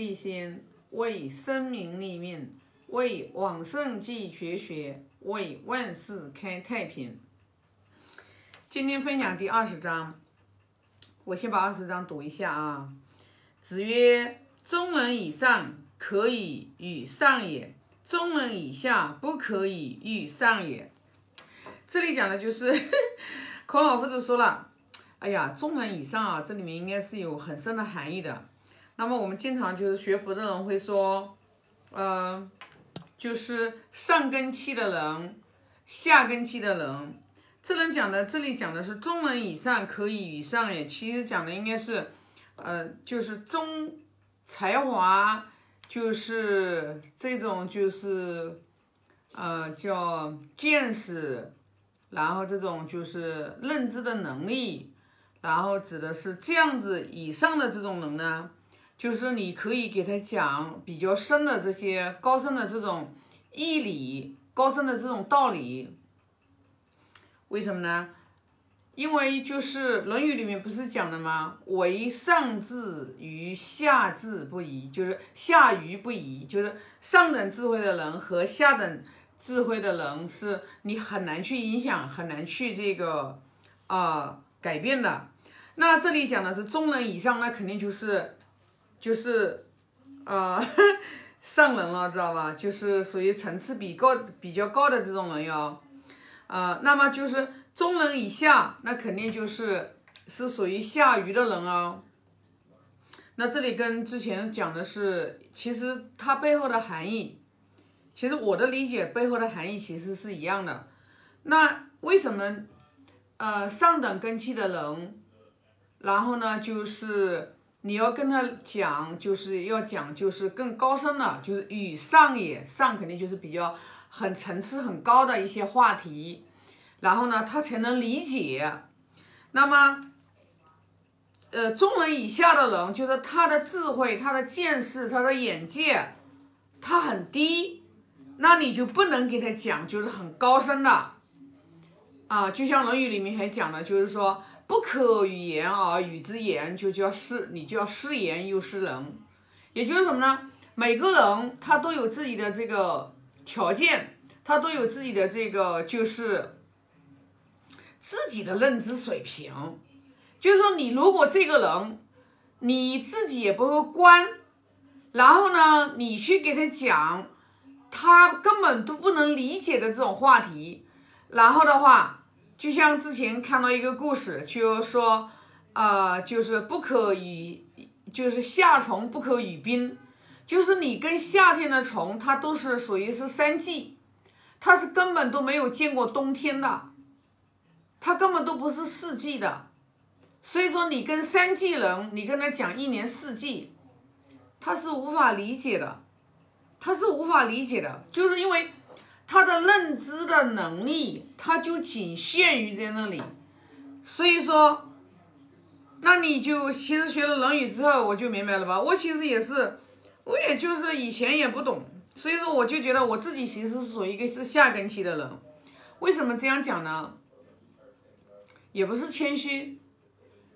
[0.00, 7.20] 立心，为生民立命，为往圣继绝学，为万世开太平。
[8.70, 10.18] 今天分享第二十章，
[11.24, 12.94] 我先把二十章读一下啊。
[13.60, 20.90] 子曰：“中人以上，可以与上也；中人以下，不可以与上也。”
[21.86, 22.74] 这里讲的就是
[23.66, 24.70] 孔老夫子说了。
[25.18, 28.48] 哎呀，中人以上啊，这里面应该是有很深的含义的。
[29.00, 31.34] 那么我们经常就是学佛的人会说，
[31.92, 32.50] 嗯，
[33.16, 35.40] 就是上根器的人，
[35.86, 37.18] 下根器的人。
[37.62, 42.10] 这人讲的，这里讲的是中人以上可以与上也，其实讲的应该是，
[42.56, 43.90] 呃，就是中
[44.44, 45.46] 才华，
[45.88, 48.60] 就是这种就是，
[49.32, 51.50] 呃，叫见识，
[52.10, 54.92] 然后这种就是认知的能力。
[55.40, 58.50] 然后指的是这样子以上的这种人呢，
[59.00, 63.10] 就是你可以给他讲比较深的这些高深的这种
[63.50, 65.96] 义理、高深的这种道理。
[67.48, 68.10] 为什么呢？
[68.96, 71.56] 因为就是《论语》里面不是讲的吗？
[71.64, 79.02] 为上智与下智不移，就是下愚不移，就是上等智慧的人和下等
[79.38, 83.40] 智慧的人是你很难去影响、很难去这个
[83.86, 85.26] 啊改变的。
[85.76, 88.36] 那这里讲的是中人以上，那肯定就是，
[89.00, 89.64] 就是，
[90.24, 90.62] 呃，
[91.40, 92.52] 上人了，知道吧？
[92.52, 95.80] 就是属于层次比高、比较高的这种人哟。
[96.46, 102.02] 呃，那么就是中人以下，那肯定就是是属于下愚的人哦。
[103.36, 107.40] 那这里跟之前讲的是，其实它背后的含义，
[108.12, 110.86] 其实我的理解背后的含义其实是一样的。
[111.44, 112.54] 那为什么，
[113.38, 115.16] 呃，上等根器的人？
[116.00, 123.74] 然后呢，就是你要跟他讲，就是要讲，就是更高深的，就是与上也上，肯定就是比较
[124.10, 126.44] 很层次很高的一些话题，
[127.00, 128.70] 然后呢，他才能理解。
[129.52, 129.98] 那么，
[131.52, 136.16] 呃，中人以下的人，就是他的智慧、他的见识、他的眼界，
[136.82, 137.82] 他很低，
[138.36, 141.12] 那你就不能给他讲，就是很高深的。
[142.28, 144.44] 啊，就像《论语》里面还讲的，就是说。
[144.70, 149.18] 不可与言而语之言，就叫失，你就要失言又失人。
[149.72, 150.48] 也就是什么呢？
[150.76, 153.12] 每个人他都有自己的这个
[153.44, 156.54] 条件，他都有自己的这个就是
[157.98, 159.52] 自己的认知水平。
[160.38, 161.98] 就是说，你如果这个人
[162.60, 164.28] 你自己也不会观，
[165.10, 167.26] 然后呢，你去给他讲
[167.90, 170.86] 他根本都不能理解的这种话题，
[171.30, 172.18] 然后的话。
[172.60, 175.30] 就像之前看到一个故事，就说，
[175.72, 177.64] 呃，就是不可与，
[178.12, 179.96] 就是夏虫不可语冰，
[180.46, 183.96] 就是你跟夏天的虫，它都是属于是三季，
[184.60, 186.82] 它是根本都没有见过冬天的，
[187.98, 189.68] 它根本都不是四季的，
[190.42, 193.72] 所以说你跟三季人，你跟他讲一年四季，
[194.60, 196.02] 他是无法理解的，
[196.78, 198.70] 他是无法理解的，就是因为。
[199.32, 203.22] 他的认知的能力，他就仅限于在那里，
[204.02, 204.90] 所以说，
[206.00, 208.80] 那你就其实学了《论语》之后，我就明白了吧？
[208.80, 209.78] 我其实也是，
[210.24, 211.84] 我也就是以前也不懂，
[212.16, 215.30] 所以说我就觉得我自己其实是属于一个是下根期的人。
[216.00, 217.14] 为什么这样讲呢？
[218.72, 219.80] 也不是谦虚，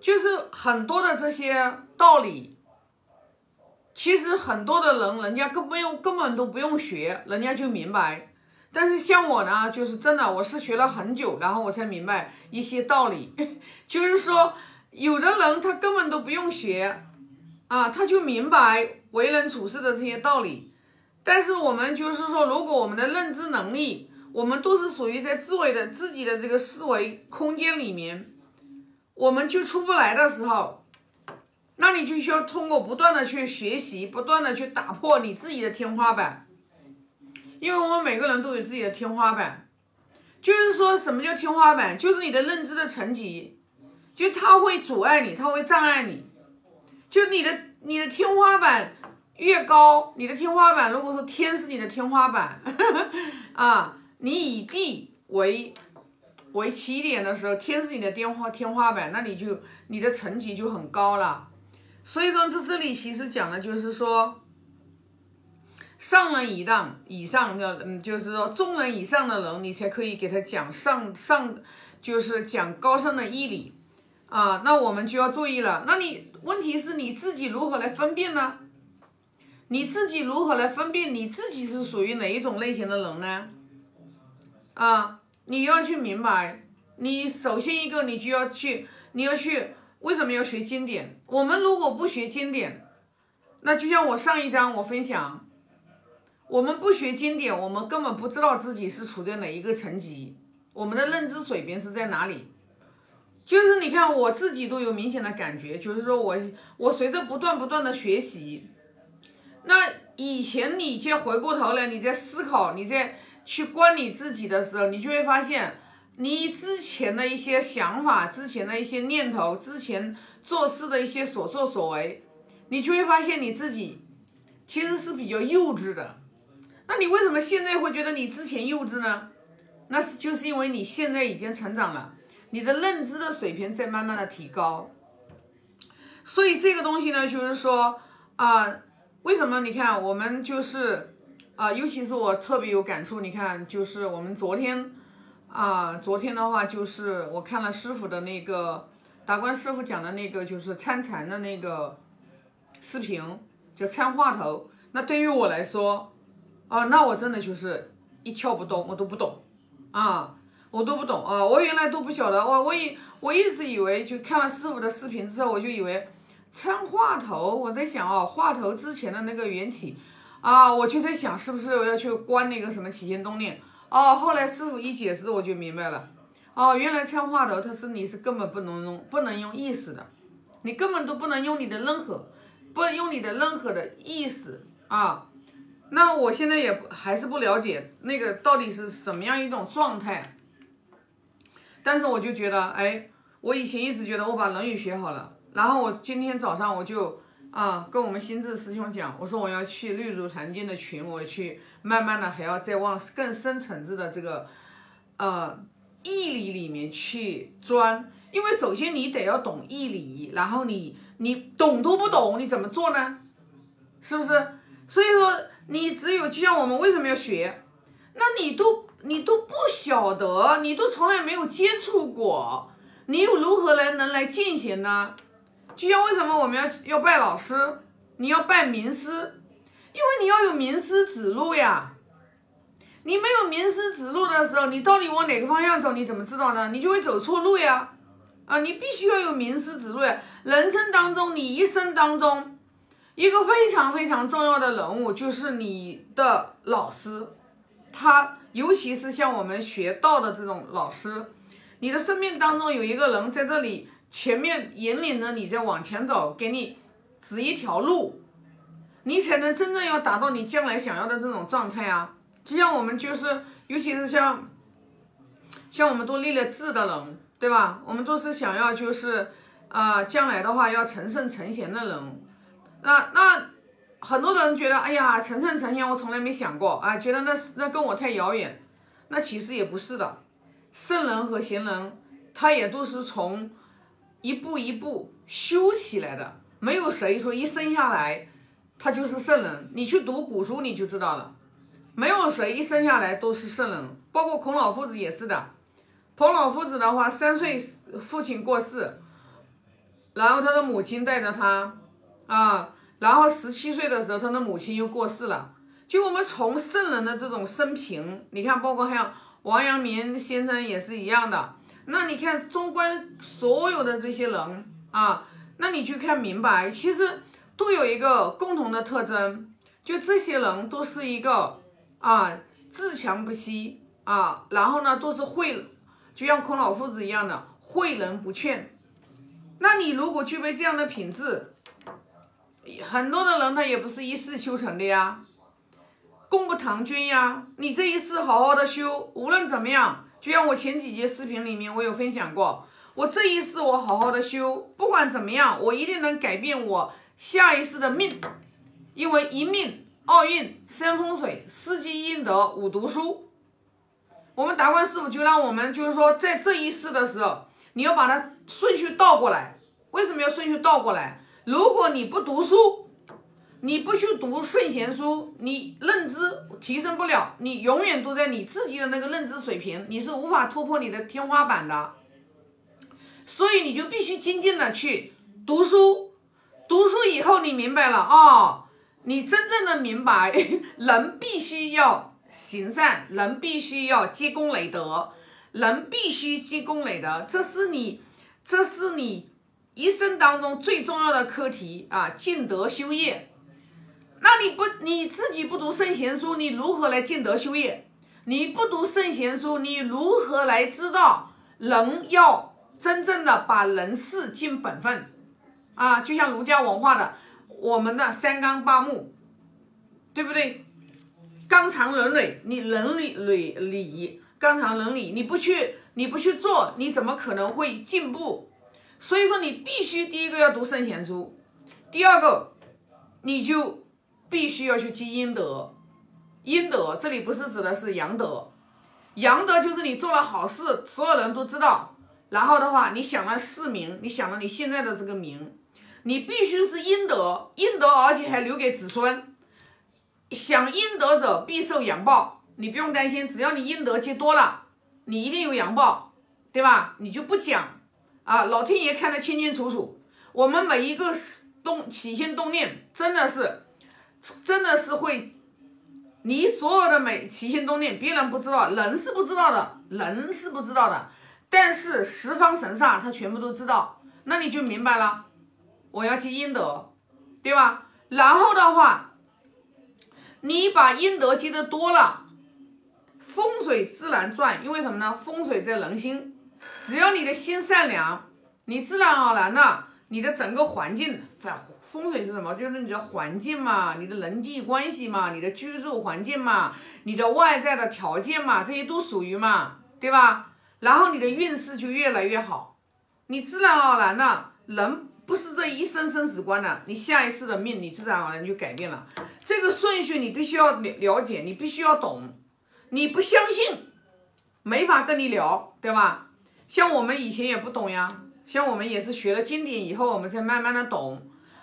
[0.00, 2.56] 就是很多的这些道理，
[3.96, 8.28] 其实很多的人，人家根本用根本都不用学，人家就明白。
[8.72, 13.34] 但是像我呢，就是真的，我是学了很久，然后我才明白一些道理。
[13.88, 14.54] 就是说，
[14.90, 17.02] 有的人他根本都不用学，
[17.68, 20.72] 啊，他就明白为人处事的这些道理。
[21.24, 28.32] 但是我们就是说，如果我们的认知能力，我们都是属于在自维的自己的这个思维空间里面，
[29.14, 30.86] 我们就出不来的时候，
[31.76, 36.46] 那你就需要通过不断的去学习，不断的去打破你自己的天花板。
[37.60, 39.68] 因为我们每个人都有自己的天花板，
[40.40, 41.96] 就是说什么叫天花板？
[41.96, 43.60] 就是你的认知的层级，
[44.14, 46.24] 就它会阻碍你，它会障碍你。
[47.10, 47.50] 就你的
[47.82, 48.90] 你的天花板
[49.36, 52.58] 越高，你的天花板如果说天是你的天花板，
[53.52, 55.74] 啊，你以地为
[56.52, 61.46] 为起点的时候，天是你的天花天花板，那你就你的层级就很高了。
[62.04, 64.40] 所以说这这里其实讲的就是说。
[66.00, 71.54] 上人以上以上的，嗯，就是说中人以上的人，你才可以给他讲上上，
[72.00, 73.74] 就是讲高深的义理
[74.30, 74.62] 啊。
[74.64, 75.84] 那我们就要注意了。
[75.86, 78.54] 那你问题是你自己如何来分辨呢？
[79.68, 83.48] 你自己如何来分辨你自己是属于哪一种类型的人呢？
[84.72, 86.62] 啊，你要去明白，
[86.96, 91.20] 你首先一个你就要去，你要去，为什么要学经典？
[91.26, 92.88] 我们如果不学经典，
[93.60, 95.46] 那就像我上一章我分享，
[96.50, 100.36] 我们不学经典，我们根本不知道自己是处在哪一个层级，
[100.72, 102.48] 我们的认知水平是在哪里。
[103.44, 106.36] 就是你看我自己都有明显的感觉，就是说我
[106.76, 108.66] 我随着不断不断的学习，
[109.64, 115.78] 那以前你再回过头来，你在思考，你在去观你自己的时候，你就会发现，
[116.16, 122.24] 你之前的一些想法、之前的一些念头、之前做事的一些所作所为，
[122.70, 124.00] 你就会发现你自己
[124.66, 126.16] 其实是比较幼稚的。
[126.90, 129.30] 那你为什么现在会觉得你之前幼稚呢？
[129.86, 132.12] 那是就是因为你现在已经成长了。
[132.50, 134.90] 你的认知的水平在慢慢的提高，
[136.24, 137.96] 所以这个东西呢，就是说
[138.34, 138.66] 啊，
[139.22, 141.14] 为什么你看我们就是
[141.54, 144.92] 啊，尤其是我特别有感触，你看就是我们昨天
[145.46, 148.88] 啊，昨天的话就是我看了师傅的那个
[149.24, 151.96] 达观师傅讲的那个就是参禅的那个
[152.80, 153.22] 视频，
[153.76, 154.68] 就参话头。
[154.90, 156.12] 那对于我来说，
[156.70, 159.36] 哦，那我真的就是一窍不通，我都不懂
[159.90, 160.34] 啊。
[160.72, 161.44] 我都不懂啊！
[161.44, 166.08] 我原来都不晓得，我我以我一直以为，就看了师傅的视频之后，我就以为
[166.52, 167.56] 参话头。
[167.56, 169.96] 我在想哦，话头之前的那个缘起
[170.40, 174.14] 啊，我就在想是不是我要去关那个什么起心动念哦。
[174.14, 176.08] 后来师傅一解释，我就明白了
[176.54, 180.06] 哦，原来参话头，它是你是根本不能用，不能用意识的，
[180.62, 182.28] 你根本都不能用你的任何，
[182.72, 185.26] 不用你的任何的意识啊。
[185.90, 190.36] 那我现在也还是不了解那个到底是什么样一种状态。
[191.82, 193.08] 但是我就觉得，哎，
[193.40, 197.20] 我以前一直觉得我把《论语》学好了，然后我今天早上我就
[197.50, 204.46] 啊跟我们心智师兄讲，我说我要去绿竹团建的群，我去慢慢的还要再往更深层次的这个
[205.16, 205.58] 呃
[206.02, 213.18] 义理里面去钻，因为首先你得要懂义理，然后你你懂都不懂，你怎么做呢？
[214.02, 214.28] 是不是？
[214.86, 215.32] 所以说
[215.70, 217.64] 你只有就像我们为什么要学，
[218.14, 218.88] 那你都。
[219.02, 222.70] 你都不晓得，你都从来没有接触过，
[223.06, 225.14] 你又如何来能来进行呢？
[225.74, 227.54] 就像为什么我们要要拜老师，
[228.18, 229.08] 你要拜名师，
[229.94, 231.92] 因为你要有名师指路呀。
[233.04, 235.92] 你没有名师指路的时候，你到底往哪个方向走？
[235.92, 236.68] 你怎么知道呢？
[236.68, 237.88] 你就会走错路呀。
[238.44, 240.14] 啊，你必须要有名师指路呀。
[240.42, 242.58] 人生当中，你一生当中
[243.14, 247.26] 一个非常非常重要的人物就是你的老师，
[247.92, 248.36] 他。
[248.52, 251.24] 尤其是像我们学道的这种老师，
[251.78, 256.76] 你的生命当中有一个人在这里前面引领着你在往前走，给你
[257.22, 258.20] 指一条路，
[259.04, 262.12] 你才能真正要达到你将来想要的这种状态啊！
[262.44, 263.28] 就像我们就是，
[263.68, 264.50] 尤其是像
[265.70, 267.80] 像我们都立了志的人，对吧？
[267.86, 269.30] 我们都是想要就是
[269.68, 272.22] 啊，将来的话要成圣成贤的人，
[272.82, 273.50] 那那。
[274.02, 278.58] 很多人觉得，哎呀，成圣成仙，我从来没想过啊，觉得那是那跟我太遥远。
[279.08, 280.22] 那其实也不是的，
[280.72, 281.98] 圣人和贤人，
[282.32, 283.50] 他也都是从
[284.22, 286.40] 一步一步修起来的。
[286.60, 288.26] 没有谁说一生下来
[288.78, 289.70] 他就是圣人。
[289.74, 291.34] 你去读古书你就知道了，
[291.94, 293.96] 没有谁一生下来都是圣人。
[294.10, 295.50] 包括孔老夫子也是的。
[296.16, 297.62] 孔老夫子的话，三岁
[298.00, 298.98] 父亲过世，
[300.14, 301.76] 然后他的母亲带着他
[302.34, 302.68] 啊。
[302.98, 305.52] 然后十七岁的时候，他的母亲又过世了。
[305.88, 311.54] 就我们从圣人的这种生平，你看，包括像王阳明先生也是一样的。
[311.86, 317.22] 那你看，纵观所有的这些人啊，那你去看明白，其实
[317.56, 321.60] 都有一个共同的特征，就这些人都是一个
[321.98, 322.30] 啊
[322.70, 325.66] 自强不息啊，然后呢都是会，
[326.14, 328.60] 就像孔老夫子一样的诲人不倦。
[329.58, 331.54] 那你如果具备这样的品质，
[332.82, 335.20] 很多的人他也不是一世修成的呀，
[336.28, 337.46] 功不唐捐呀。
[337.56, 348.20] 你这一世好好的修，无论怎么样，就像我前几节视频里面我有分享过，我这一世我好好的修，不管怎么样，我一定能改变我下一世的命。
[348.94, 353.30] 因为一命二运三风水四积阴德五读书，
[354.34, 359.56] 我们达观师傅就让我们就是说，在这一世的时候，你要把它顺序倒过来。
[359.92, 361.20] 为什么要顺序倒过来？
[361.44, 362.90] 如果你不读书，
[363.62, 366.16] 你不去读圣贤书，你认知
[366.60, 371.94] 提升不了，你永远都在你自己的那个认知水平，你是无法突破你的天花板的。
[373.26, 375.12] 所以你就必须精进的去
[375.46, 376.12] 读书，
[376.68, 378.64] 读书以后你明白了哦，
[379.04, 380.32] 你真正的明白，
[380.76, 385.12] 人必须要行善，人必须要积功累德，
[385.52, 388.02] 人必须积功累德，这是你，
[388.44, 389.29] 这是你
[389.74, 392.10] 一生当中最重要的课题啊！
[392.10, 393.30] 尽德修业。
[394.20, 397.88] 那你不你自己不读圣贤书，你如何来尽德修业？
[398.24, 405.10] 你不读圣贤书，你如何来知道人要真正的把人事尽本分
[405.74, 406.00] 啊？
[406.00, 407.14] 就像儒家文化的。
[407.48, 409.14] 我们的三纲八目，
[410.14, 410.64] 对不对？
[411.46, 418.49] 纲常伦理，你伦理礼礼，纲常伦理，你不去，你不去做，你怎么可能会进步？
[419.00, 421.34] 所以说，你必须第一个要读圣贤书，
[421.90, 422.52] 第二个，
[423.22, 423.82] 你就
[424.28, 425.74] 必须要去积阴德。
[426.44, 428.52] 阴德这里不是指的是阳德，
[429.14, 431.96] 阳德就是你做了好事，所有人都知道，
[432.28, 435.56] 然后的话，你享了世名，你享了你现在的这个名。
[436.02, 439.34] 你必须是阴德，阴德而且还留给子孙。
[440.30, 444.64] 享阴德者必受阳报，你不用担心，只要你阴德积多了，
[445.06, 446.12] 你一定有阳报，
[446.52, 446.96] 对吧？
[446.98, 447.79] 你就不讲
[448.30, 450.00] 啊，老天爷看得清清楚楚。
[450.30, 451.12] 我们每一个
[451.64, 453.64] 动起心动念，真的是，
[454.44, 455.34] 真的是会，
[456.22, 461.10] 你所有的每起心动念，别人不知道，人是不知道的，人是不知道的，
[461.48, 465.26] 但是十方神煞他全部都知道，那你就明白了。
[465.90, 466.92] 我要积阴德，
[467.42, 467.88] 对吧？
[468.10, 469.14] 然后的话，
[470.42, 472.26] 你把阴德积的多了，
[473.18, 474.64] 风水自然转。
[474.64, 475.16] 因为什么呢？
[475.16, 476.38] 风水在人心，
[476.84, 478.30] 只要你的心善良，
[478.66, 482.54] 你自然而然的，你的整个环境，风风水是什么？
[482.54, 486.74] 就是你的环境嘛，你的人际关系嘛，你的居住环境嘛，
[487.04, 490.52] 你的外在的条件嘛，这些都属于嘛，对吧？
[490.80, 492.76] 然后你的运势就越来越好，
[493.26, 495.06] 你自然而然的人。
[495.26, 499.06] 不是这一生生死观的，你下一世的命，你自然而然就改变了。
[499.44, 502.34] 这个顺序你必须要了了解，你必须要懂。
[502.88, 503.92] 你不相信，
[504.64, 506.29] 没法跟你聊，对吧？
[506.70, 511.20] 像我们以前也不懂呀，像我们也是学了经典以后，我们才慢慢的懂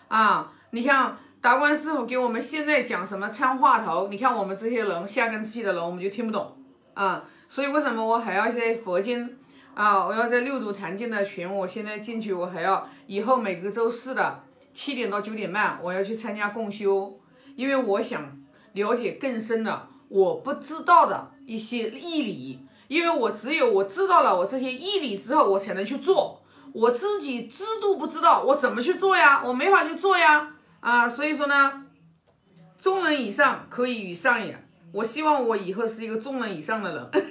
[0.09, 0.51] 啊。
[0.71, 6.57] 你像达观师傅给我们现在讲什么参话头，你看我们这些人下根器的人，我们就听不懂
[6.93, 7.23] 啊。
[7.47, 9.37] 所以为什么我还要在佛经？
[9.73, 10.05] 啊！
[10.05, 17.17] 我要在六祖坛经的群，我现在进去，我还要以后每个周四的七点到九点半，我要去参加共修，
[17.55, 18.37] 因为我想
[18.73, 26.41] 了解更深的我不知道的一些义理，因为我只有我知道了我这些义理之后，我才能去做。
[26.74, 29.41] 我自己知都不知道，我怎么去做呀？
[29.44, 30.53] 我没法去做呀！
[30.79, 31.86] 啊，所以说呢，
[32.77, 34.63] 中人以上可以与上也。
[34.94, 37.24] 我希望我以后是一个中人以上的人。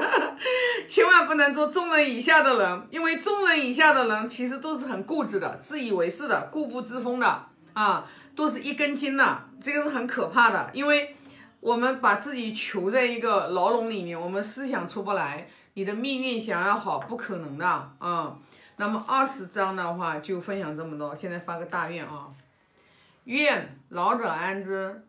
[0.88, 10.70] 千万不能做中人以下的人，因为中人以下的人其实都是很固执的、自以为是的、固步自封的啊，都是一根筋的，这个是很可怕的。
[10.72, 11.14] 因为
[11.60, 17.66] 我们把自己囚在一个牢笼里面，我们思想出不来，你的命运想要好不可能的
[17.98, 18.36] 啊。
[18.76, 22.28] 那么二十章的话就分享这么多，现在发个大愿啊，
[23.24, 25.02] 愿老者安之，